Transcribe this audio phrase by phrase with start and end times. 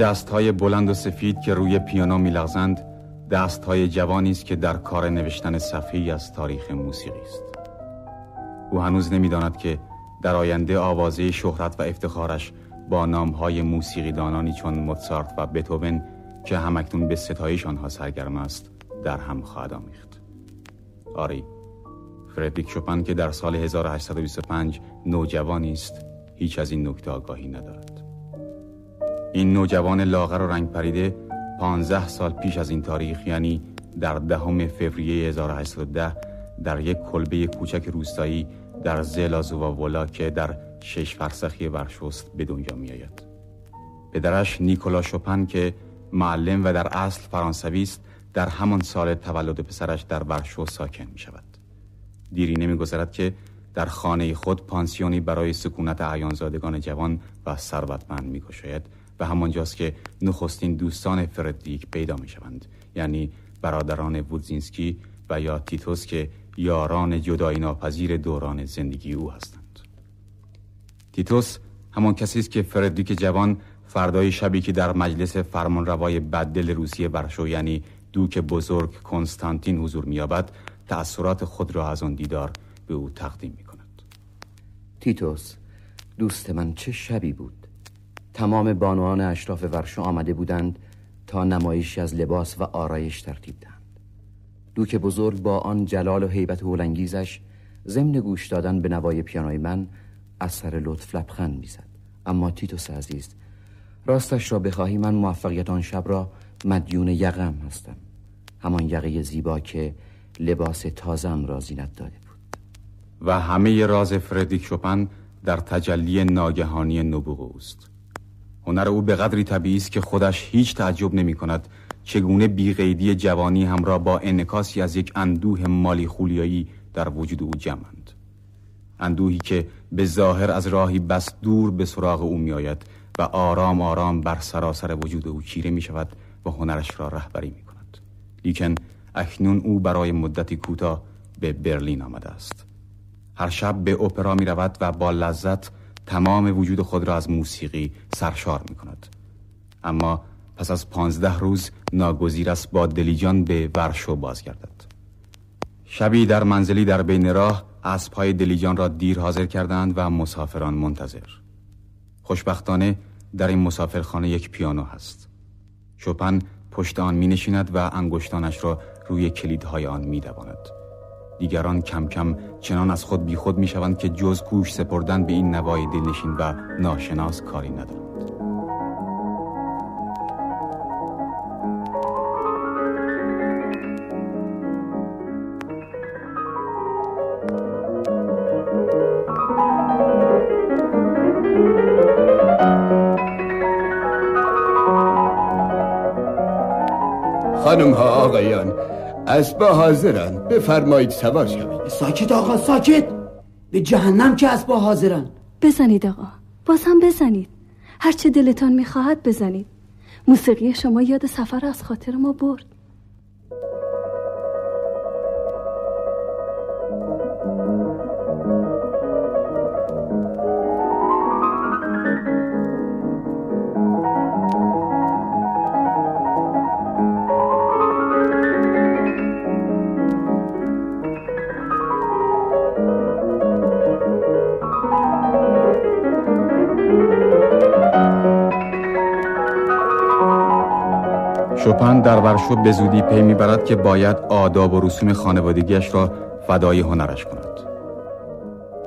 [0.00, 2.84] دست های بلند و سفید که روی پیانو میلغزند
[3.30, 7.42] دست های جوانی است که در کار نوشتن صفحه‌ای از تاریخ موسیقی است.
[8.70, 9.78] او هنوز نمی‌داند که
[10.22, 12.52] در آینده آوازه شهرت و افتخارش
[12.90, 16.02] با نامهای موسیقی دانانی چون موتسارت و بتوون
[16.44, 18.70] که همکنون به ستایش آنها سرگرم است
[19.04, 20.20] در هم خواهد آمیخت.
[21.14, 21.44] آری
[22.36, 28.09] فردریک شوپن که در سال 1825 نوجوانی است هیچ از این نکته آگاهی ندارد.
[29.32, 31.14] این نوجوان لاغر و رنگ پریده
[31.60, 33.62] پانزده سال پیش از این تاریخ یعنی
[34.00, 36.16] در دهم فوریه 1810
[36.64, 38.46] در یک کلبه کوچک روستایی
[38.84, 43.22] در زلازوواولا که در شش فرسخی ورشوست به دنیا می آید.
[44.12, 45.74] پدرش نیکولا شوپن که
[46.12, 48.00] معلم و در اصل فرانسوی است
[48.34, 51.44] در همان سال تولد پسرش در ورشو ساکن می شود.
[52.32, 53.32] دیری نمی گذرد که
[53.74, 59.94] در خانه خود پانسیونی برای سکونت اعیانزادگان جوان و ثروتمند می گشاید و همانجاست که
[60.22, 63.32] نخستین دوستان فردریک پیدا می شوند یعنی
[63.62, 69.78] برادران وودزینسکی و یا تیتوس که یاران جدایی ناپذیر دوران زندگی او هستند.
[71.12, 71.58] تیتوس
[71.92, 77.48] همان کسی است که فردریک جوان فردای شبی که در مجلس فرمانروای بددل روسیه برشو
[77.48, 77.82] یعنی
[78.12, 80.50] دوک بزرگ کنستانتین حضور مییابد
[80.88, 82.52] تأثیرات خود را از آن دیدار
[82.86, 84.02] به او تقدیم می کند
[85.00, 85.54] تیتوس
[86.18, 87.59] دوست من چه شبی بود؟
[88.40, 90.78] تمام بانوان اشراف ورشو آمده بودند
[91.26, 93.82] تا نمایشی از لباس و آرایش ترتیب دهند.
[94.74, 97.40] دوک بزرگ با آن جلال و حیبت هولانگیزش
[97.86, 99.86] ضمن گوش دادن به نوای پیانوی من
[100.40, 101.84] اثر لطف لبخند می‌زد.
[102.26, 103.28] اما تیتوس عزیز
[104.06, 106.30] راستش را بخواهی من موفقیت آن شب را
[106.64, 107.96] مدیون یقم هستم.
[108.60, 109.94] همان یقه زیبا که
[110.40, 112.56] لباس تازم را زینت داده بود.
[113.20, 115.08] و همه راز فردیک شوپن
[115.44, 117.90] در تجلی ناگهانی نبوغ اوست.
[118.66, 121.68] هنر او به قدری طبیعی است که خودش هیچ تعجب نمی کند
[122.04, 128.10] چگونه بیقیدی جوانی همراه با انکاسی از یک اندوه مالی خولیایی در وجود او جمعند.
[129.00, 132.82] اندوهی که به ظاهر از راهی بس دور به سراغ او می آید
[133.18, 136.08] و آرام آرام بر سراسر وجود او چیره می شود
[136.46, 137.98] و هنرش را رهبری می کند
[138.44, 138.74] لیکن
[139.14, 141.02] اکنون او برای مدتی کوتاه
[141.40, 142.66] به برلین آمده است.
[143.34, 145.70] هر شب به اپرا می رود و با لذت
[146.10, 149.06] تمام وجود خود را از موسیقی سرشار می کند
[149.84, 150.24] اما
[150.56, 154.84] پس از پانزده روز ناگزیر است با دلیجان به ورشو بازگردد.
[155.84, 161.28] شبی در منزلی در بین راه اسبهای دلیجان را دیر حاضر کردند و مسافران منتظر.
[162.22, 162.98] خوشبختانه
[163.36, 165.28] در این مسافرخانه یک پیانو هست.
[165.96, 166.38] شوپن
[166.70, 170.79] پشت آن می نشیند و انگشتانش را روی کلیدهای آن می دواند.
[171.40, 175.54] دیگران کم کم چنان از خود بیخود می شوند که جز گوش سپردن به این
[175.54, 178.39] نوای دلنشین و ناشناس کاری ندارند.
[199.40, 200.48] اسبا حاضرن.
[200.48, 201.88] بفرمایید سوار شوید.
[201.88, 203.08] ساکت آقا ساکت.
[203.70, 205.26] به جهنم که اسبا حاضرن.
[205.62, 206.28] بزنید آقا.
[206.66, 207.48] باز هم بزنید.
[208.00, 209.66] هرچه دلتان می‌خواهد بزنید.
[210.28, 212.64] موسیقی شما یاد سفر از خاطر ما برد.
[242.02, 246.12] در ورشو به زودی پی می‌برد که باید آداب و رسوم خانوادگیش را
[246.46, 247.60] فدای هنرش کند.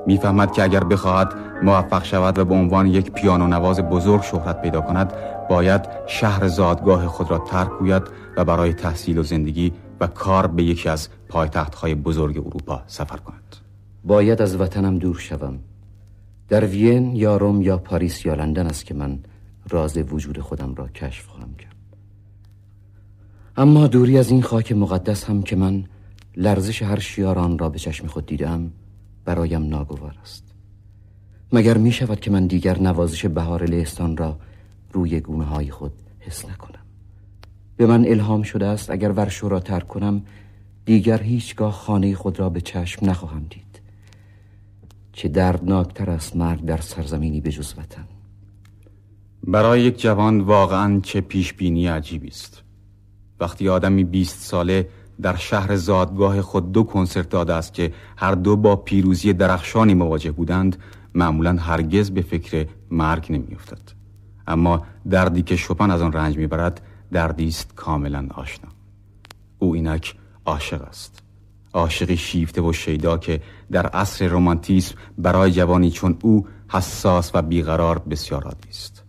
[0.07, 1.33] می‌فهمد که اگر بخواهد
[1.63, 5.13] موفق شود و به عنوان یک پیانو نواز بزرگ شهرت پیدا کند
[5.50, 8.04] باید شهر زادگاه خود را ترک گوید
[8.38, 13.56] و برای تحصیل و زندگی و کار به یکی از پایتختهای بزرگ اروپا سفر کند.
[14.04, 15.60] باید از وطنم دور شوم.
[16.50, 19.19] در وین یا روم یا پاریس یا لندن است که من
[19.69, 21.75] راز وجود خودم را کشف خواهم کرد.
[23.58, 25.84] اما دوری از این خاک مقدس هم که من
[26.38, 28.72] لرزش هر شیاران را به چشم خود دیدم
[29.26, 30.44] برایم ناگوار است.
[31.52, 34.38] مگر می شود که من دیگر نوازش بهار لهستان را
[34.92, 36.80] روی گونه های خود حس نکنم؟
[37.78, 40.22] به من الهام شده است اگر ورشو را ترک کنم
[40.86, 43.82] دیگر هیچگاه خانه خود را به چشم نخواهم دید.
[45.12, 48.06] چه دردناکتر است مرگ در سرزمینی به جز وطن.
[49.48, 52.62] برای یک جوان واقعا چه پیش بینی عجیبی است.
[53.40, 54.90] وقتی آدمی 20 ساله
[55.22, 60.32] در شهر زادگاه خود دو کنسرت داده است که هر دو با پیروزی درخشانی مواجه
[60.32, 60.78] بودند
[61.14, 63.82] معمولا هرگز به فکر مرگ نمیافتد.
[64.48, 66.82] اما دردی که شپن از آن رنج می‌برد
[67.12, 68.70] دردی است کاملا آشنا.
[69.60, 70.16] او اینک
[70.46, 71.20] عاشق است.
[71.74, 73.42] عاشقی شیفته و شیدا که
[73.72, 79.03] در عصر رومانتیسم برای جوانی چون او حساس و بیقرار بسیار عادی است.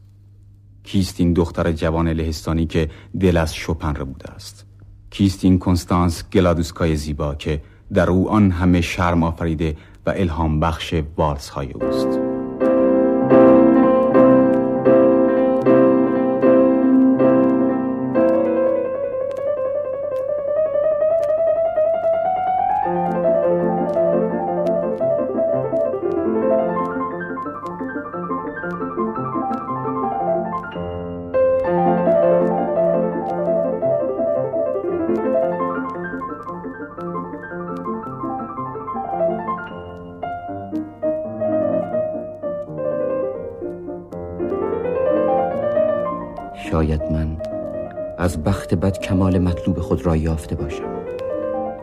[0.85, 2.91] کیست این دختر جوان لهستانی که
[3.21, 4.67] دل از شپن بوده است؟
[5.11, 7.63] کیست این کنستانس گلادوسکای زیبا که
[7.95, 9.77] در او آن همه شرم آفریده
[10.07, 12.24] و الهام بخش والس های اوست؟
[48.25, 50.95] از بخت بد کمال مطلوب خود را یافته باشم.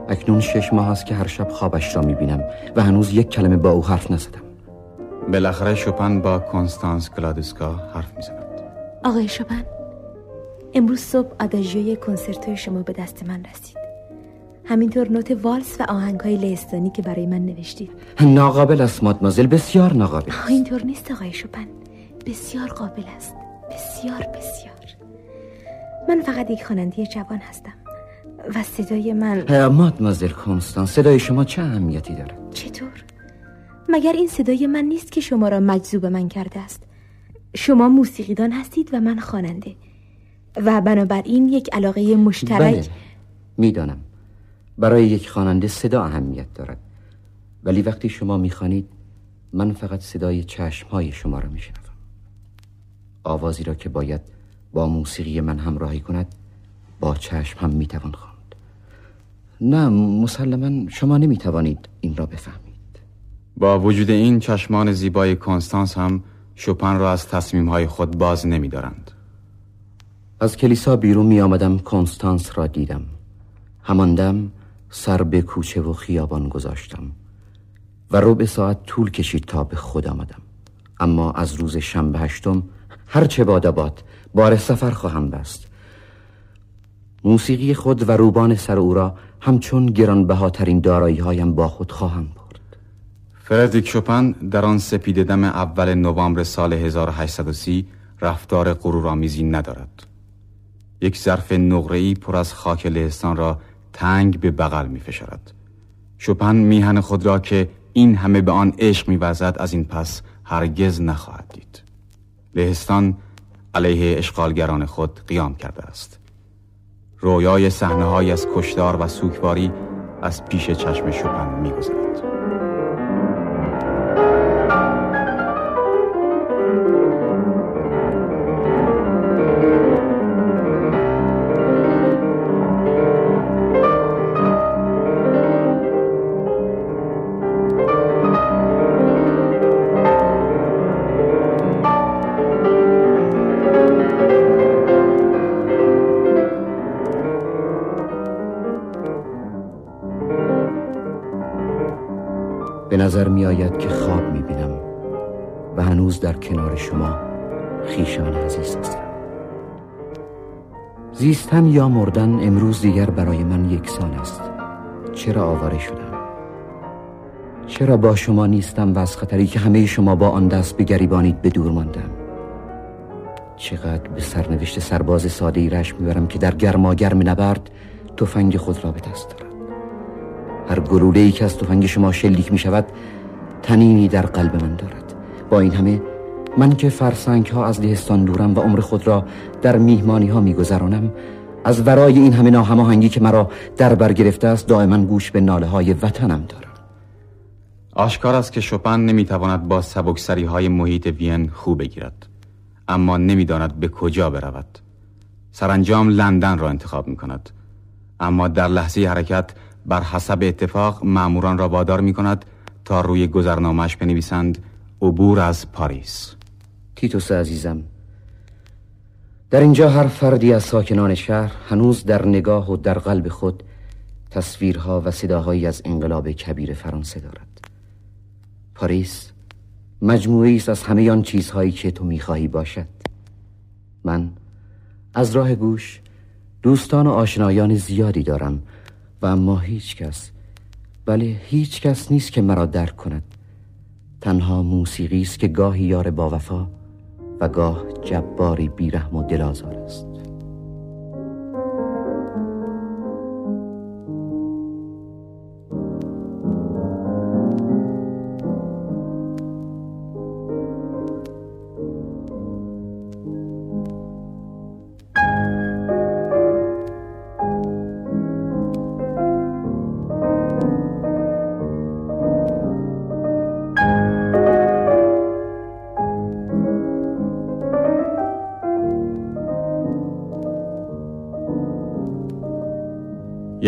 [0.09, 2.43] اکنون شش ماه است که هر شب خوابش را می‌بینم
[2.75, 4.41] و هنوز یک کلمه با او حرف نزدم.
[5.31, 8.43] بالاخره شپن با کنستانس کلادسکا حرف می‌زند.
[9.03, 9.63] آقای شپن
[10.73, 13.77] امروز صبح آداژیوی کنسرتوی شما به دست من رسید.
[14.65, 17.91] همینطور نوت والس و آهنگ های لهستانی که برای من نوشتید.
[18.21, 20.49] ناقابل است مادمازل بسیار ناقابل است.
[20.49, 21.67] اینطور نیست آقای شپن.
[22.25, 23.35] بسیار قابل است.
[23.71, 24.70] بسیار بسیار.
[26.09, 27.73] من فقط یک خواننده جوان هستم.
[28.55, 33.03] و صدای من مادمازل کنستان صدای شما چه اهمیتی دارد چطور؟
[33.89, 36.83] مگر این صدای من نیست که شما را مجذوب من کرده است؟
[37.55, 39.75] شما موسیقیدان هستید و من خواننده.
[40.55, 42.83] و بنابراین یک علاقه مشترک بله
[43.57, 43.97] می‌دانم.
[44.77, 46.77] برای یک خواننده صدا اهمیت دارد.
[47.63, 48.89] ولی وقتی شما می‌خوانید
[49.53, 51.77] من فقط صدای چشمهای شما را میشنوم.
[53.23, 54.21] آوازی را که باید
[54.73, 56.35] با موسیقی من همراهی کند
[56.99, 58.55] با چشم هم می‌توان خواند.
[59.61, 62.71] نه مسلما شما نمی‌توانید این را بفهمید.
[63.57, 66.23] با وجود این چشمان زیبای کنستانس هم
[66.55, 69.11] شپن را از تصمیمهای خود باز نمیدارند.
[70.39, 73.01] از کلیسا بیرون می آمدم کنستانس را دیدم.
[73.83, 74.51] هماندم
[74.89, 77.11] سر به کوچه و خیابان گذاشتم
[78.11, 80.41] و ربع ساعت طول کشید تا به خود آمدم.
[80.99, 82.63] اما از روز شنبه هشتم
[83.07, 84.03] هر چه باد باد
[84.33, 85.67] بار سفر خواهم بست.
[87.23, 92.77] موسیقی خود و روبان سر او را همچون گرانبهاترین دارایی هایم با خود خواهم برد.
[93.43, 97.87] فردریک شپن در آن سپید دم اول نوامبر سال 1830
[98.21, 100.07] رفتار غرورآمیزی ندارد.
[101.01, 103.59] یک ظرف نقره‌ای پر از خاک لهستان را
[103.93, 105.53] تنگ به بغل می فشارد
[106.17, 111.01] شپن میهن خود را که این همه به آن عشق میوزد از این پس هرگز
[111.01, 111.81] نخواهد دید.
[112.55, 113.17] لهستان
[113.75, 116.19] علیه اشغالگران خود قیام کرده است.
[117.19, 119.71] رویای صحنه از کشدار و سوکواری
[120.21, 122.30] از پیش چشم شپن میگذرد.
[153.01, 154.71] نظر می آید که خواب می بینم
[155.77, 157.15] و هنوز در کنار شما
[157.85, 159.11] خیشان عزیز هستم.
[161.13, 164.41] زیستن یا مردن امروز دیگر برای من یکسان است.
[165.13, 166.11] چرا آواره شدم؟
[167.67, 171.49] چرا با شما نیستم و از خطری که همه شما با آن دست بگریبانید به
[171.49, 172.09] دور ماندم؟
[173.55, 177.69] چقدر به سرنوشت سرباز ساده ای رشم می‌برم که در گرما گرم نبرد
[178.17, 179.50] تفنگ خود را به دست دارد
[180.71, 182.85] هر گلوله ای که از تفنگ شما شلیک می شود
[183.63, 185.13] تنینی در قلب من دارد.
[185.49, 186.01] با این همه
[186.57, 189.25] من که فرسنگ ها از لهستان دورم و عمر خود را
[189.61, 191.11] در میهمانی ها می گذرانم
[191.63, 195.67] از ورای این همه ناهماهنگی که مرا در بر گرفته است دائما گوش به ناله
[195.67, 196.71] های وطنم دارم.
[197.93, 202.27] آشکار است که شپن نمی‌تواند با سبکسری های محیط وین خوب بگیرد
[202.87, 204.79] اما نمی‌داند به کجا برود.
[205.51, 207.49] سرانجام لندن را انتخاب می کند
[208.19, 209.51] اما در لحظه حرکت
[209.85, 212.45] بر حسب اتفاق معموران را وادار می کند
[212.85, 214.57] تا روی گذرنامهش بنویسند
[215.01, 216.35] عبور از پاریس.
[216.95, 217.83] تیتوس عزیزم
[219.49, 223.63] در اینجا هر فردی از ساکنان شهر هنوز در نگاه و در قلب خود
[224.29, 227.61] تصویرها و صداهایی از انقلاب کبیر فرانسه دارد.
[228.75, 229.31] پاریس
[230.01, 232.87] مجموعی است از همه آن چیزهایی که تو می‌خواهی باشد.
[234.03, 234.29] من
[235.13, 236.01] از راه گوش
[236.61, 238.61] دوستان و آشنایان زیادی دارم
[239.21, 240.31] و اما هیچ کس
[241.05, 243.23] بله هیچ کس نیست که مرا درک کند.
[244.21, 246.67] تنها موسیقی است که گاهی یار با وفا
[247.39, 250.10] و گاه جباری بیرحم و دلازار است.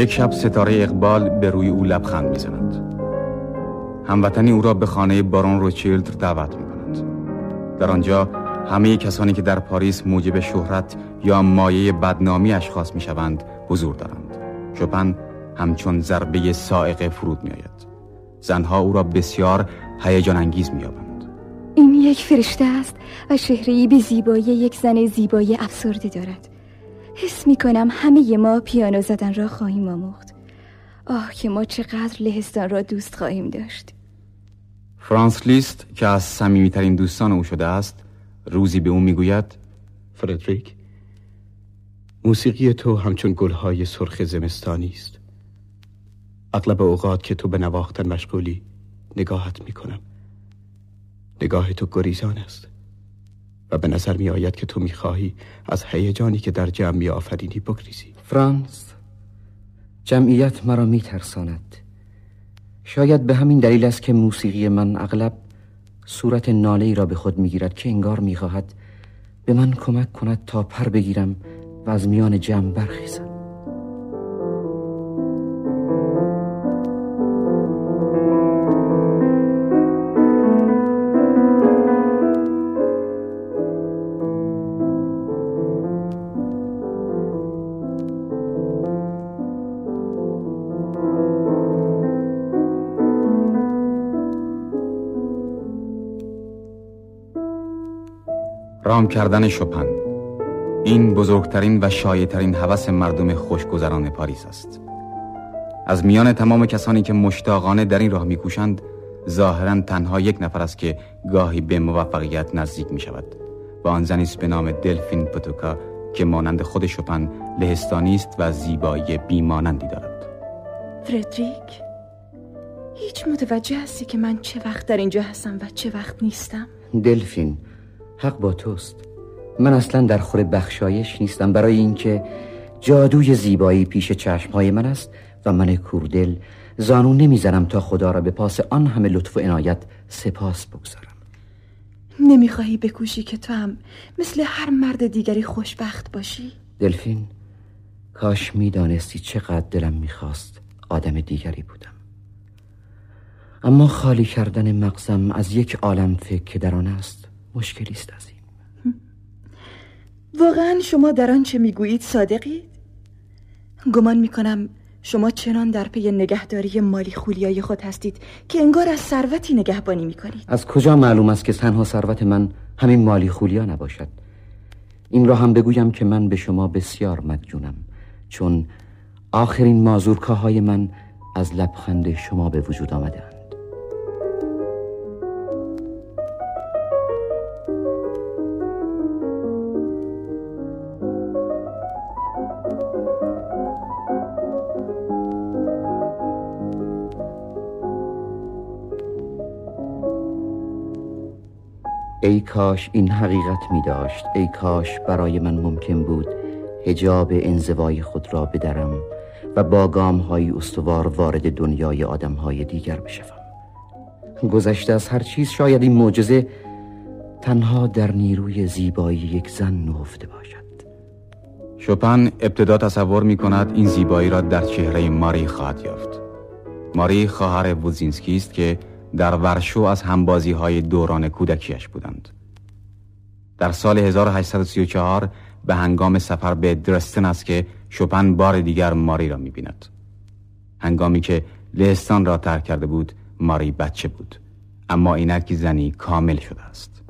[0.03, 2.95] یک شب ستاره اقبال به روی او لبخند می‌زند.
[4.05, 7.03] هموطنی او را به خانه بارون روچیلد دعوت می کند
[7.79, 8.29] در آنجا
[8.67, 14.37] همه کسانی که در پاریس موجب شهرت یا مایه بدنامی اشخاص می شوند حضور دارند.
[14.73, 15.15] شپن
[15.55, 17.87] همچون ضربه سائق فرود می آید
[18.41, 19.69] زنها او را بسیار
[19.99, 21.29] هیجان انگیز می آبند.
[21.75, 22.95] این یک فرشته است
[23.29, 26.52] و شهری به زیبایی یک زن زیبایی افسرده دارد.
[27.15, 30.33] حس می کنم همه ما پیانو زدن را خواهیم آموخت.
[31.05, 33.93] آه که ما چقدر لهستان را دوست خواهیم داشت.
[34.97, 38.03] فرانس لیست که از صمیمیترین دوستان او شده است
[38.45, 39.57] روزی به او می‌گوید
[40.13, 40.75] فردریک
[42.25, 45.19] موسیقی تو همچون گلهای سرخ زمستانی است.
[46.53, 48.61] اغلب اوقات که تو به نواختن مشغولی
[49.17, 49.99] نگاهت می‌کنم.
[51.41, 52.67] نگاه تو گریزان است.
[53.73, 55.33] و به نظر می آید که تو می خواهی
[55.65, 58.13] از هیجانی که در جمع می آفرینی بگریزی.
[58.23, 58.93] فرانس
[60.03, 61.75] جمعیت مرا می ترساند
[62.83, 65.33] شاید به همین دلیل است که موسیقی من اغلب
[66.05, 68.73] صورت ناله ای را به خود می گیرد که انگار می خواهد
[69.45, 71.35] به من کمک کند تا پر بگیرم
[71.85, 73.32] و از میان جمع برخیزم.
[98.93, 99.85] رام کردن شپن.
[100.83, 104.81] این بزرگترین و شایعترین هوس مردم خوشگذران پاریس است.
[105.87, 108.81] از میان تمام کسانی که مشتاقانه در این راه میکوشند
[109.29, 110.97] ظاهرا تنها یک نفر است که
[111.31, 113.25] گاهی به موفقیت نزدیک می شود
[113.83, 115.77] و آن زنی است به نام دلفین پتوکا
[116.13, 120.25] که مانند خود شپن لهستانی است و زیبایی بیمانندی دارد.
[121.03, 121.81] فردریک
[122.95, 126.67] هیچ متوجه هستی که من چه وقت در اینجا هستم و چه وقت نیستم؟
[127.03, 127.57] دلفین
[128.23, 128.95] حق با توست.
[129.59, 131.53] من اصلا در خور بخشایش نیستم.
[131.53, 132.23] برای اینکه
[132.79, 135.09] جادوی زیبایی پیش چشمهای من است
[135.45, 136.35] و من کوردل
[136.77, 139.77] زانو نمی‌زنم تا خدا را به پاس آن همه لطف و عنایت
[140.07, 141.13] سپاس بگذارم.
[142.19, 143.77] نمی‌خواهی بکوشی که تو هم
[144.19, 147.27] مثل هر مرد دیگری خوشبخت باشی؟ دلفین
[148.13, 151.93] کاش می‌دانستی چقدر دلم می‌خواست آدم دیگری بودم.
[153.63, 157.27] اما خالی کردن مغزم از یک عالم فکر که در آن است.
[157.55, 158.93] مشکلی است از این.
[160.39, 162.63] واقعا شما در آنچه می‌گویید صادقید؟
[163.93, 164.69] گمان می‌کنم
[165.01, 168.17] شما چنان در پی نگهداری مالی خولیای خود هستید
[168.49, 170.43] که انگار از ثروتی نگهبانی می‌کنید.
[170.47, 174.07] از کجا معلوم است که تنها ثروت من همین مالی خولیا نباشد؟
[175.09, 177.75] این را هم بگویم که من به شما بسیار مدیونم
[178.29, 178.65] چون
[179.31, 180.89] آخرین مازورکاهای من
[181.35, 183.32] از لبخند شما به وجود آمده
[202.23, 204.25] ای کاش این حقیقت می داشت.
[204.35, 206.27] ای کاش برای من ممکن بود
[206.85, 208.95] هجاب انزوای خود را بدرم
[209.55, 213.37] و با گام های استوار وارد دنیای آدم های دیگر بشوم.
[214.51, 216.47] گذشته از هر چیز شاید این معجزه
[217.41, 220.63] تنها در نیروی زیبایی یک زن نهفته باشد.
[221.77, 226.21] شپن ابتدا تصور می کند این زیبایی را در چهره ماری خواهد یافت.
[226.95, 228.77] ماری خواهر ووزینسکی است که
[229.17, 232.29] در ورشو از همبازی های دوران کودکیش بودند.
[233.57, 235.29] در سال 1834
[235.65, 239.85] به هنگام سفر به درستن است که شپن بار دیگر ماری را می‌بیند.
[240.79, 244.35] هنگامی که لهستان را ترک کرده بود ماری بچه بود.
[244.89, 247.02] اما اینک زنی کامل شده است.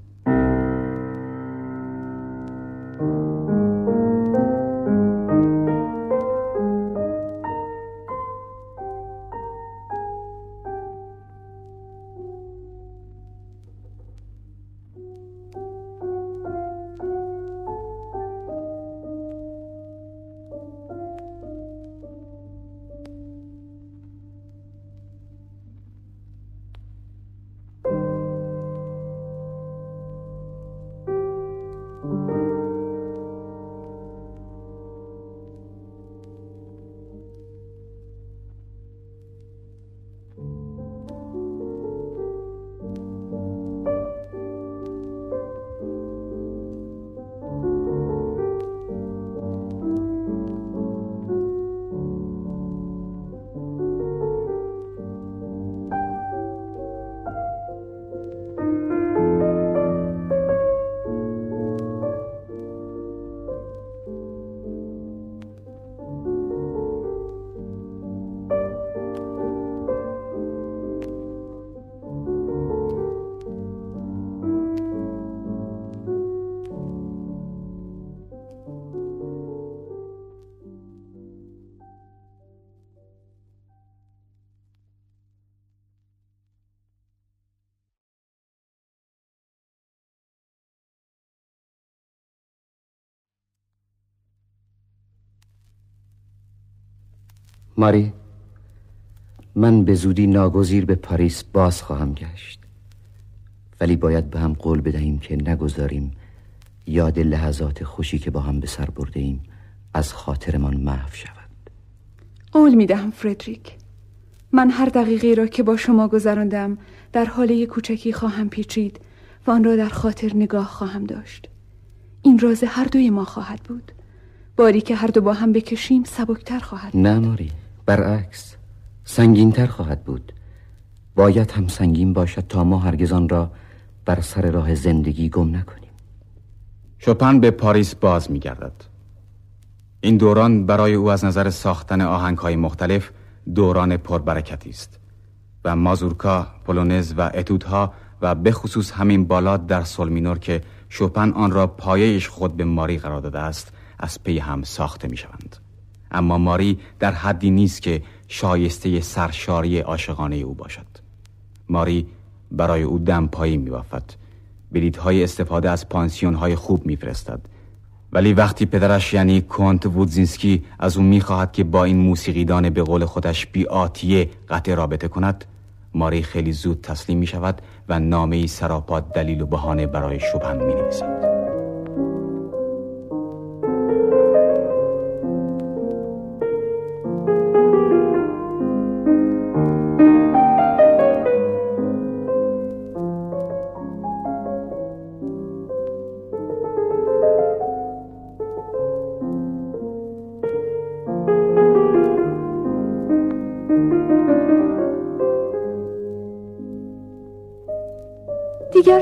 [97.78, 98.14] ماری
[99.56, 102.60] من به زودی ناگزیر به پاریس باز خواهم گشت.
[103.82, 106.12] ولی باید به هم قول بدهیم که نگذاریم
[106.88, 109.44] یاد لحظات خوشی که با هم به سر برده ایم
[109.94, 111.70] از خاطرمان محو شود
[112.52, 113.76] قول می دهم فردریک.
[114.52, 116.78] من هر دقیقه را که با شما گذراندم
[117.14, 119.00] در حال کوچکی خواهم پیچید
[119.48, 121.50] و آن را در خاطر نگاه خواهم داشت.
[122.22, 123.92] این راز هر دوی ما خواهد بود.
[124.58, 127.52] باری که هر دو با هم بکشیم سبکتر خواهد نه ماری.
[127.86, 128.56] برعکس
[129.04, 130.34] سنگینتر خواهد بود
[131.16, 133.52] باید هم سنگین باشد تا ما هرگز آن را
[134.06, 135.92] بر سر راه زندگی گم نکنیم
[137.00, 138.74] شوپن به پاریس باز می گردد.
[140.02, 143.12] این دوران برای او از نظر ساختن آهنگ های مختلف
[143.56, 145.00] دوران پربرکتی است
[145.66, 151.52] و مازورکا، پولونز و اتودها و به خصوص همین بالاد در سولمینور که شوپن آن
[151.52, 155.63] را پایهش خود به ماری قرار داده است از پی هم ساخته می شوند.
[156.14, 160.86] اما ماری در حدی نیست که شایسته سرشاری عاشقانه او باشد.
[161.70, 162.08] ماری
[162.52, 164.04] برای او دم پایی میبافد
[164.72, 167.40] بلیت های استفاده از پانسیون های خوب میفرستد.
[168.12, 173.06] ولی وقتی پدرش یعنی کنت وودزینسکی از او می‌خواهد که با این موسیقیدان به قول
[173.06, 175.46] خودش بی آتیه قطع رابطه کند
[175.94, 180.74] ماری خیلی زود تسلیم می شود و نامه سراپاد دلیل و بهانه برای شبهن می
[180.74, 181.23] نویسد.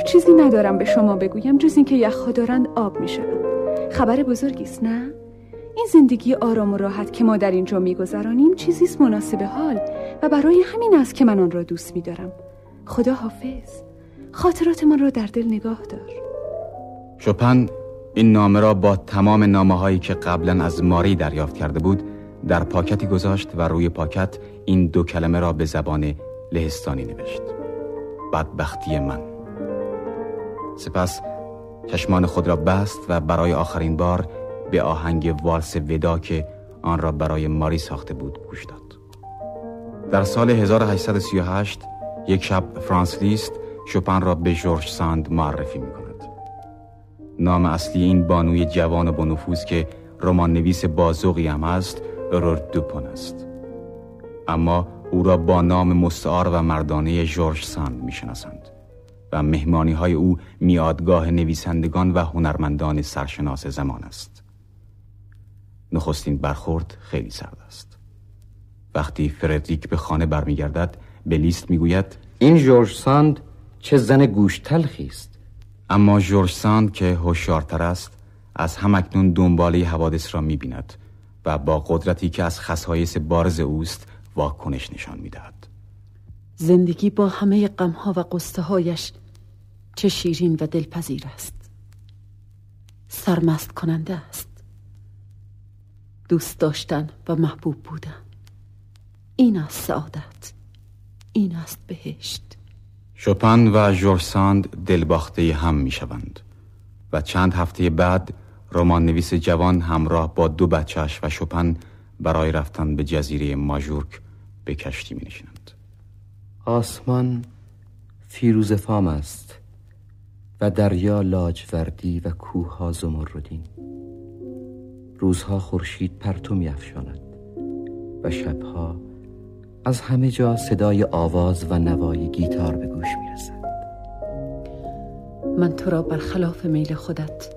[0.08, 3.46] چیزی ندارم به شما بگویم جز اینکه یخها دارند آب می‌شوند.
[3.92, 5.12] خبر بزرگی است نه؟
[5.76, 9.80] این زندگی آرام و راحت که ما در اینجا میگذرانیم چیزی است مناسب حال
[10.22, 12.32] و برای همین است که من آن را دوست میدارم.
[12.86, 13.82] خدا حافظ.
[14.32, 16.10] خاطراتمان را در دل نگاه دار.
[17.18, 17.66] شپن
[18.14, 22.04] این نامه را با تمام نامه هایی که قبلا از ماری دریافت کرده بود
[22.48, 26.14] در پاکتی گذاشت و روی پاکت این دو کلمه را به زبان
[26.52, 27.42] لهستانی نوشت.
[28.34, 29.31] بدبختی من.
[30.78, 31.22] سپس
[31.88, 34.28] چشمان خود را بست و برای آخرین بار
[34.72, 36.48] به آهنگ والس ودا که
[36.82, 38.82] آن را برای ماری ساخته بود گوش داد.
[40.12, 41.82] در سال 1838
[42.28, 43.52] یک شب فرانس لیست
[43.88, 46.02] شپن را به جورج ساند معرفی می کند
[47.40, 49.88] نام اصلی این بانوی جوان و بنفوذ که
[50.22, 53.48] رمان نویس بازوقی هم است اورور دوپن است.
[54.48, 58.71] اما او را با نام مستعار و مردانه جورج ساند می شناسند
[59.32, 64.44] و مهمانی های او میعادگاه نویسندگان و هنرمندان سرشناس زمان است.
[65.92, 67.98] نخستین برخورد خیلی سرد است.
[68.96, 73.40] وقتی فردریک به خانه برمیگردد به لیست می‌گوید این جورج ساند
[73.80, 75.40] چه زن گوشت تلخی است.
[75.90, 78.12] اما جورج ساند که هوشیارتر است
[78.56, 80.94] از همکنون دنباله حوادث را می‌بیند
[81.46, 85.68] و با قدرتی که از خصایص بارز اوست واکنش نشان می‌دهد.
[86.56, 89.14] زندگی با همه غمها و قصه هایش
[89.96, 91.56] چه شیرین و دلپذیر است.
[93.08, 94.48] سرمست کننده است.
[96.30, 98.22] دوست داشتن و محبوب بودن.
[99.36, 100.54] این است سعادت.
[101.34, 102.58] این است بهشت.
[103.16, 106.40] شپن و جورساند دلباخته هم می شوند
[107.14, 108.34] و چند هفته بعد
[108.72, 111.78] رمان نویس جوان همراه با دو بچهش و شپن
[112.20, 114.22] برای رفتن به جزیره ماژورک
[114.66, 115.72] به کشتی می نشینند.
[116.66, 117.46] آسمان
[118.28, 119.61] فیروز فام است.
[120.62, 123.64] و دریا لاجوردی و کوه زمردین.
[125.20, 127.20] روزها خورشید پرتو می افشاند
[128.24, 128.96] و شبها
[129.86, 133.62] از همه جا صدای آواز و نوای گیتار به گوش می رسد
[135.58, 137.50] من تو را برخلاف میل خودت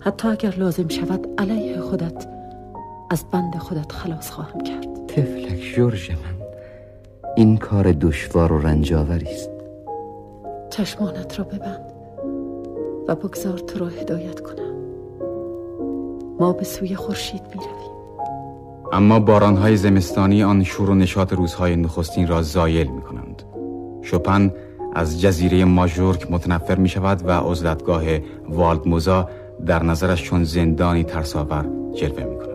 [0.00, 2.26] حتی اگر لازم شود علیه خودت
[3.10, 5.06] از بند خودت خلاص خواهم کرد.
[5.06, 6.46] تفلک جورج من
[7.36, 9.50] این کار دشوار و رنجاوری است.
[10.70, 11.94] چشمانت را ببند.
[13.08, 14.74] و بگذار تو را هدایت کنم.
[16.40, 17.94] ما به سوی خورشید می رویم
[18.92, 23.42] اما بارانهای زمستانی آن شور و نشاط روزهای نخستین را زایل می کنند
[24.02, 24.52] شپن
[24.94, 28.02] از جزیره ماژورک متنفر می شود و عزلتگاه
[28.48, 29.28] والدموزا
[29.66, 32.54] در نظرش چون زندانی ترساور جلوه می کند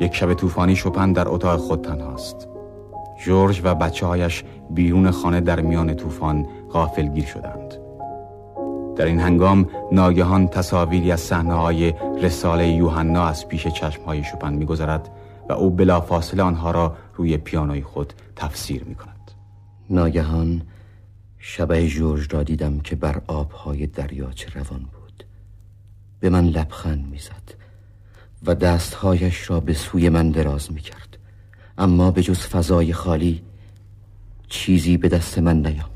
[0.00, 2.48] یک شب طوفانی شپن در اتاق خود تنهاست.
[3.24, 7.81] جورج و بچه هایش بیرون خانه در میان طوفان غافلگیر شدند.
[8.96, 14.52] در این هنگام ناگهان تصاویری از صحنه های رساله یوحنا از پیش چشم های شپن
[14.52, 15.08] میگذرد
[15.48, 19.30] و او بلافاصله آنها را روی پیانوی خود تفسیر می کند
[19.90, 20.62] ناگهان
[21.38, 25.02] شبه جورج را دیدم که بر آبهای دریاچه روان بود.
[26.20, 27.54] به من لبخند می‌زد
[28.46, 31.18] و دستهایش را به سوی من دراز می کرد
[31.78, 33.42] اما به جز فضای خالی
[34.48, 35.91] چیزی به دست من نیام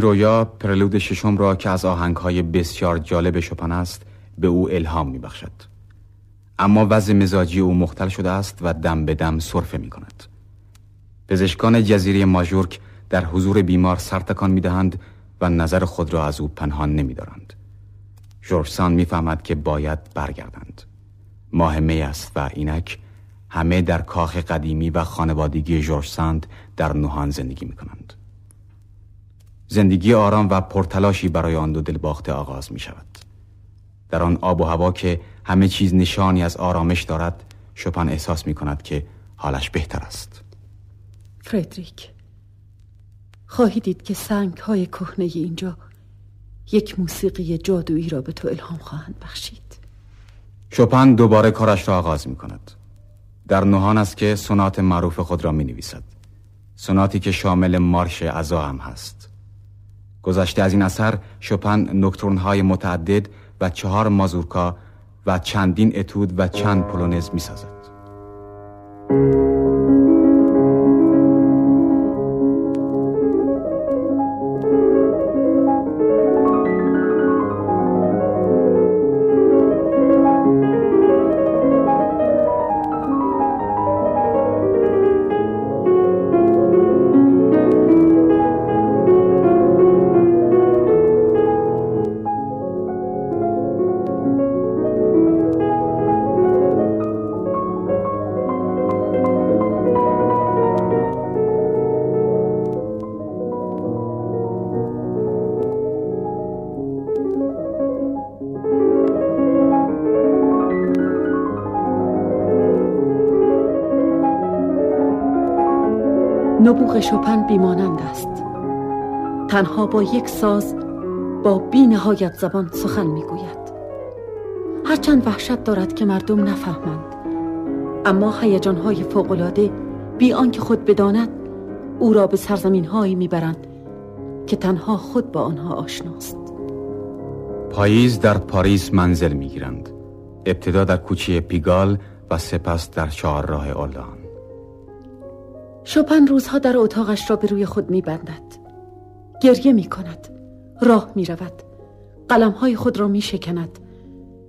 [0.00, 4.02] این رویا پرلود ششم را که از آهنگهای بسیار جالب شپن است
[4.38, 5.52] به او الهام می بخشد.
[6.58, 10.24] اما وضع مزاجی او مختل شده است و دم به دم صرفه می کند.
[11.28, 15.00] پزشکان جزیره ماژورک در حضور بیمار سرتکان می دهند
[15.40, 17.52] و نظر خود را از او پنهان نمی دارند.
[18.42, 20.82] جورسان می فهمد که باید برگردند.
[21.52, 22.98] ماه می است و اینک
[23.48, 26.18] همه در کاخ قدیمی و خانوادگی جورج
[26.76, 28.19] در نوهان زندگی می کنند.
[29.72, 33.06] زندگی آرام و پرتلاشی برای آن دو دلباخته آغاز می شود
[34.08, 38.54] در آن آب و هوا که همه چیز نشانی از آرامش دارد شپن احساس می
[38.54, 39.06] کند که
[39.36, 40.42] حالش بهتر است.
[41.40, 42.10] فردریک
[43.46, 45.76] خواهی دید که سنگ های کهنه اینجا
[46.72, 49.78] یک موسیقی جادویی را به تو الهام خواهند بخشید؟
[50.70, 52.70] شپن دوباره کارش را آغاز می کند
[53.48, 56.02] در نهان است که سنات معروف خود را می نویسد
[56.76, 59.19] سناتی که شامل مارش ازا هم هست.
[60.22, 63.28] گذشته از این اثر شپن نکترون های متعدد
[63.60, 64.76] و چهار مازورکا
[65.26, 67.80] و چندین اتود و چند پولونز می سازد.
[116.70, 118.28] نبوغ شپن بیمانند است.
[119.48, 120.74] تنها با یک ساز
[121.42, 123.60] با بی نهایت زبان سخن می‌گوید.
[124.84, 127.14] هرچند وحشت دارد که مردم نفهمند.
[128.06, 129.70] اما هیجانهای فوقالعاده
[130.18, 131.28] بی آنکه خود بداند
[131.98, 133.66] او را به سرزمین هایی می‌برند
[134.46, 136.36] که تنها خود با آنها آشناست.
[137.70, 139.88] پاییز در پاریس منزل می‌گیرند.
[140.46, 141.98] ابتدا در کوچه پیگال
[142.30, 144.19] و سپس در چهارراه آلان
[145.84, 148.60] شپن روزها در اتاقش را به روی خود میبندد.
[149.40, 150.28] گریه می کند
[150.80, 151.62] راه می رود
[152.28, 153.78] قلمهای خود را می شکند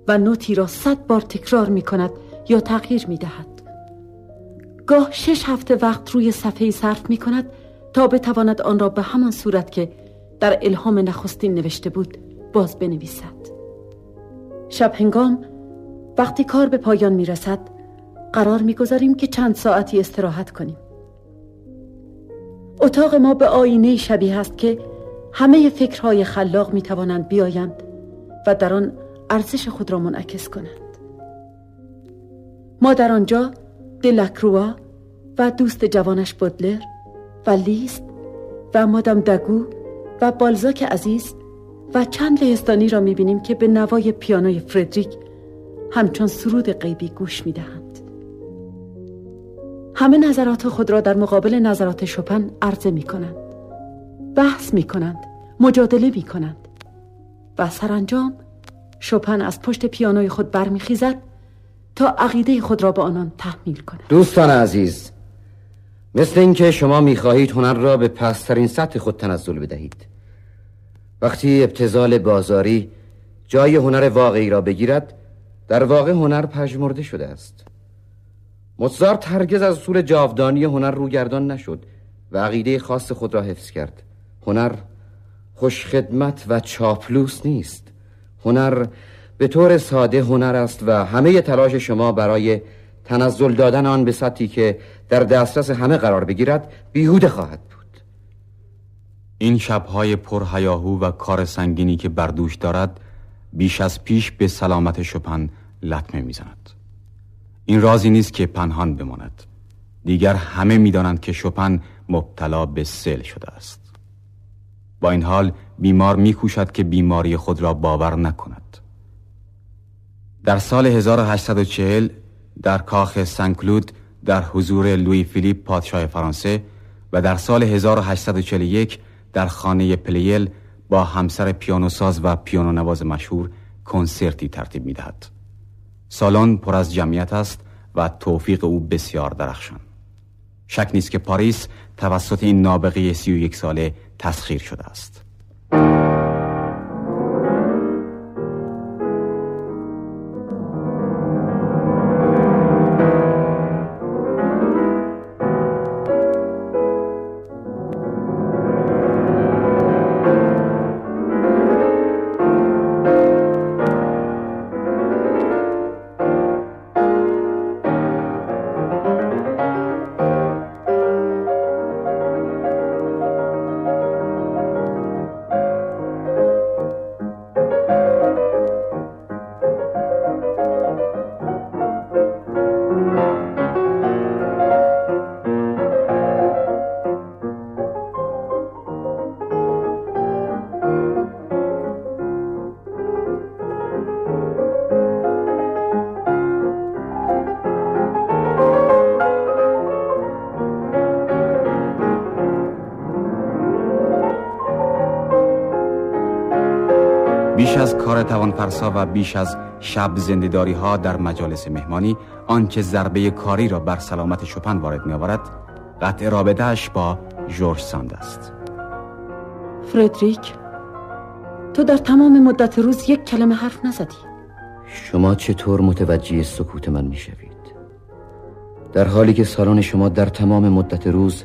[0.08, 2.10] و نوتی را صد بار تکرار می کند
[2.48, 3.62] یا تغییر می دهد
[4.86, 7.50] گاه شش هفته وقت روی صفحه صرف می کند
[7.92, 9.92] تا بتواند آن را به همان صورت که
[10.40, 12.18] در الهام نخستین نوشته بود
[12.52, 13.42] باز بنویسد.
[14.68, 15.44] شب هنگام
[16.18, 17.58] وقتی کار به پایان می رسد
[18.32, 20.76] قرار می گذاریم که چند ساعتی استراحت کنیم.
[22.80, 24.78] اتاق ما به آینه شبیه است که
[25.32, 27.82] همه فکرهای خلاق می توانند بیایند
[28.46, 28.92] و در آن
[29.30, 30.68] ارزش خود را منعکس کنند.
[32.82, 33.50] ما در آنجا
[34.02, 34.74] دلکروا
[35.38, 36.78] و دوست جوانش بودلر
[37.46, 38.02] و لیست
[38.74, 39.66] و مادام دگو
[40.20, 41.34] و بالزاک عزیز
[41.94, 45.08] و چند لهستانی را می‌بینیم که به نوای پیانوی فردریک
[45.90, 47.81] همچون سرود غیبی گوش می‌دهند.
[49.94, 53.34] همه نظرات خود را در مقابل نظرات شپن عرضه می کنند
[54.36, 55.16] بحث می کنند
[55.60, 56.56] مجادله می کنند
[57.58, 58.34] و سرانجام
[59.00, 61.16] شپن از پشت پیانوی خود برمیخیزد
[61.96, 64.00] تا عقیده خود را به آنان تحمیل کند.
[64.08, 65.10] دوستان عزیز
[66.14, 69.96] مثل اینکه شما می‌خواهید هنر را به پسترین سطح خود تنزل بدهید.
[71.22, 72.90] وقتی ابتزال بازاری
[73.48, 75.14] جای هنر واقعی را بگیرد
[75.68, 77.64] در واقع هنر پژمرده شده است.
[78.78, 81.84] موزارت هرگز از اصول جاودانی هنر روگردان نشد
[82.32, 84.02] و عقیده خاص خود را حفظ کرد.
[84.46, 84.72] هنر
[85.54, 87.88] خوشخدمت و چاپلوس نیست.
[88.44, 88.86] هنر
[89.38, 92.60] به طور ساده هنر است و همه تلاش شما برای
[93.04, 98.00] تنزل دادن آن به سطحی که در دسترس همه قرار بگیرد بیهوده خواهد بود.
[99.38, 103.00] این شبهای پر هیاهو و کار سنگینی که بردوش دارد
[103.52, 105.50] بیش از پیش به سلامت شپن
[105.82, 106.61] لطمه می‌زند.
[107.64, 109.42] این رازی نیست که پنهان بماند.
[110.04, 113.80] دیگر همه می‌دانند که شپن مبتلا به سل شده است.
[115.00, 118.78] با این حال بیمار میکوشد که بیماری خود را باور نکند.
[120.44, 122.08] در سال 1840
[122.62, 123.92] در کاخ سنکلود
[124.24, 126.64] در حضور لوی فیلیپ پادشاه فرانسه
[127.12, 128.98] و در سال 1841
[129.32, 130.50] در خانه پلیل
[130.88, 133.50] با همسر پیانوساز و پیانو نواز مشهور
[133.84, 135.26] کنسرتی ترتیب می‌دهد.
[136.14, 137.60] سالن پر از جمعیت است
[137.94, 139.80] و توفیق او بسیار درخشان.
[140.66, 145.24] شک نیست که پاریس توسط این نابغه سی و یک ساله تسخیر شده است.
[207.72, 213.30] بیش از کار توانفرسا و بیش از شب زندهداری ها در مجالس مهمانی آنچه ضربه
[213.30, 215.40] کاری را بر سلامت شپن وارد می آورد
[216.02, 218.52] قطع رابطهش با جورج ساند است
[219.92, 220.52] فردریک
[221.74, 224.16] تو در تمام مدت روز یک کلمه حرف نزدی
[224.86, 227.52] شما چطور متوجه سکوت من می شوید؟
[228.92, 231.44] در حالی که سالن شما در تمام مدت روز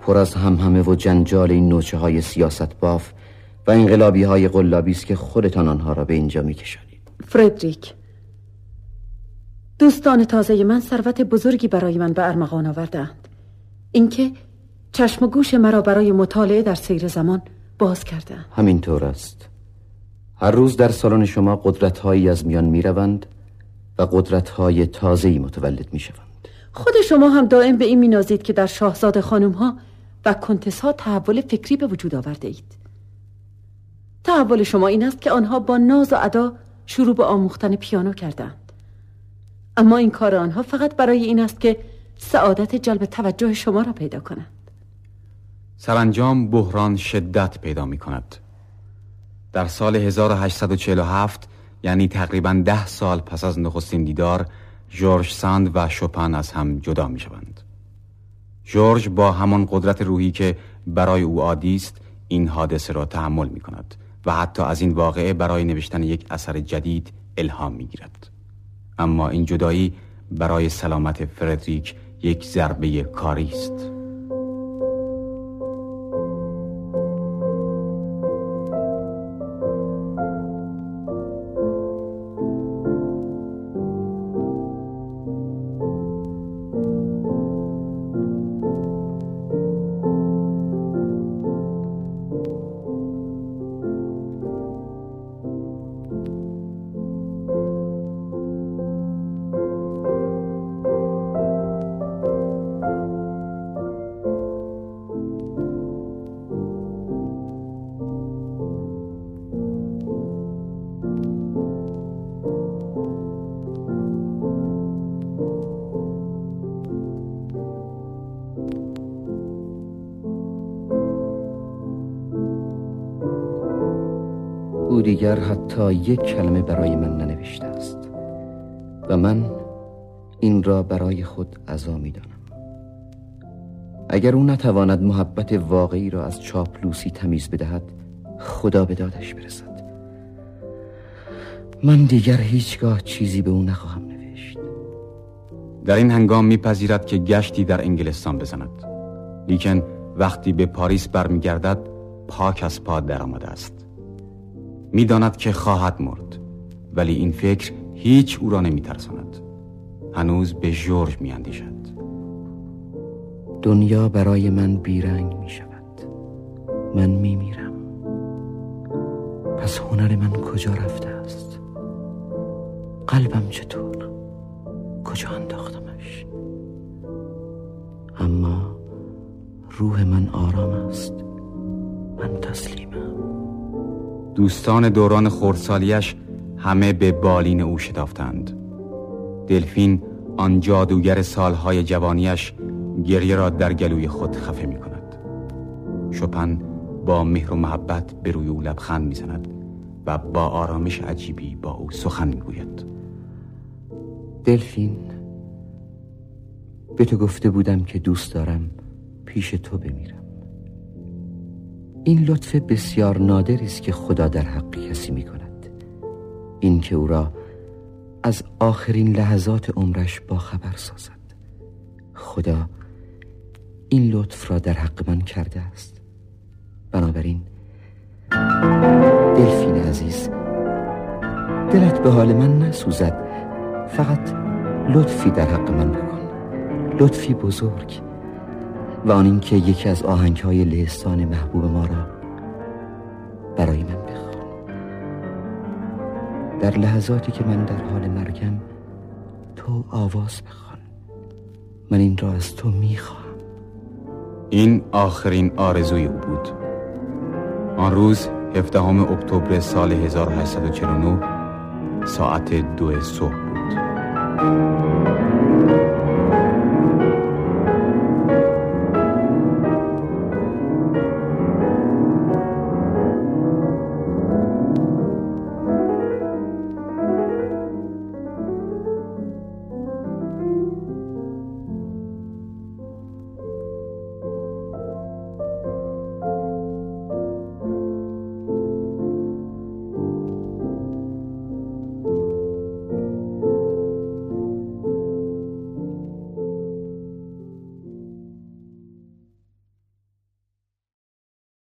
[0.00, 3.12] پر از همهمه و جنجال این نوچه های سیاست باف
[3.68, 7.00] و انقلابی های قلابی است که خودتان آنها را به اینجا میکشانید.
[7.26, 7.94] فردریک
[9.78, 13.28] دوستان تازه من ثروت بزرگی برای من به ارمغان آوردند
[13.92, 14.32] اینکه
[14.92, 17.42] چشم و گوش مرا برای مطالعه در سیر زمان
[17.78, 19.48] باز کرده همینطور است.
[20.36, 23.26] هر روز در سالن شما قدرت هایی از میان می‌روند
[23.98, 26.48] و قدرت های تازهی متولد می‌شوند.
[26.72, 29.76] خود شما هم دائم به این مینازید که در شاهزاده خانم ها
[30.24, 32.77] و کنتس ها تحول فکری به وجود آورده اید
[34.28, 36.52] تحول شما این است که آنها با ناز و ادا
[36.86, 38.72] شروع به آموختن پیانو کردند.
[39.76, 41.76] اما این کار آنها فقط برای این است که
[42.16, 44.70] سعادت جلب توجه شما را پیدا کنند.
[45.76, 48.36] سرانجام بحران شدت پیدا می کند.
[49.52, 51.48] در سال 1847
[51.82, 54.46] یعنی تقریبا ده سال پس از نخستین دیدار
[54.90, 57.60] جورج ساند و شوپن از هم جدا می شوند.
[58.64, 61.96] جورج با همان قدرت روحی که برای او عادی است
[62.28, 63.94] این حادثه را تحمل می کند.
[64.26, 68.30] و حتی از این واقعه برای نوشتن یک اثر جدید الهام می گیرد.
[68.98, 69.94] اما این جدایی
[70.30, 73.97] برای سلامت فردریک یک ضربه کاری است.
[125.18, 127.98] دیگر حتی یک کلمه برای من ننوشته است.
[129.08, 129.50] و من
[130.40, 132.28] این را برای خود عزا می دانم.
[134.08, 137.82] اگر او نتواند محبت واقعی را از چاپلوسی تمیز بدهد
[138.38, 139.82] خدا به دادش برسد.
[141.84, 144.58] من دیگر هیچگاه چیزی به او نخواهم نوشت.
[145.84, 148.84] در این هنگام میپذیرد که گشتی در انگلستان بزند.
[149.48, 149.82] لیکن
[150.16, 151.78] وقتی به پاریس برمیگردد
[152.28, 153.77] پاک از پا درآمده است.
[154.92, 156.38] می‌داند که خواهد مرد
[156.94, 159.36] ولی این فکر هیچ او را نمیترساند.
[160.14, 161.78] هنوز به جورج میاندیشد.
[163.62, 165.68] دنیا برای من بیرنگ می شود
[166.94, 167.72] من می میرم
[169.58, 171.60] پس هنر من کجا رفته است؟
[173.06, 174.10] قلبم چطور؟
[175.04, 176.26] کجا انداختمش؟
[178.20, 178.76] اما
[179.70, 181.12] روح من آرام است.
[182.18, 183.27] من تسلیمم.
[184.38, 186.16] دوستان دوران خردسالیش
[186.56, 188.56] همه به بالین او شتافتند.
[189.46, 190.02] دلفین
[190.36, 192.52] آن جادوگر سالهای جوانیش
[193.04, 195.16] گریه را در گلوی خود خفه می کند
[196.10, 196.60] شپن
[197.06, 199.48] با مهر و محبت به روی او لبخند می زند
[200.06, 202.84] و با آرامش عجیبی با او سخن می گوید
[204.44, 204.96] دلفین
[206.96, 208.70] به تو گفته بودم که دوست دارم
[209.24, 210.27] پیش تو بمیرم.
[212.04, 215.66] این لطف بسیار نادری است که خدا در حق کسی می کند
[216.60, 217.32] این که او را
[218.22, 221.18] از آخرین لحظات عمرش با خبر سازد.
[222.14, 222.68] خدا
[223.88, 226.00] این لطف را در حق من کرده است.
[226.92, 227.40] بنابراین
[229.36, 230.28] دلفین عزیز
[231.72, 233.28] دلت به حال من نسوزد.
[233.88, 234.34] فقط
[234.94, 236.20] لطفی در حق من بکن.
[237.00, 238.07] لطفی بزرگ.
[239.08, 242.06] و آن اینکه یکی از آهنگ های لهستان محبوب ما را
[243.56, 244.38] برای من بخوان.
[246.60, 248.60] در لحظاتی که من در حال مرگم
[249.56, 250.78] تو آواز بخوان.
[251.90, 253.24] من این را از تو می‌خواهم.
[254.50, 256.48] این آخرین آرزوی او بود.
[257.76, 261.20] آن روز 17 اکتبر سال 1849
[262.06, 263.34] ساعت دو صبح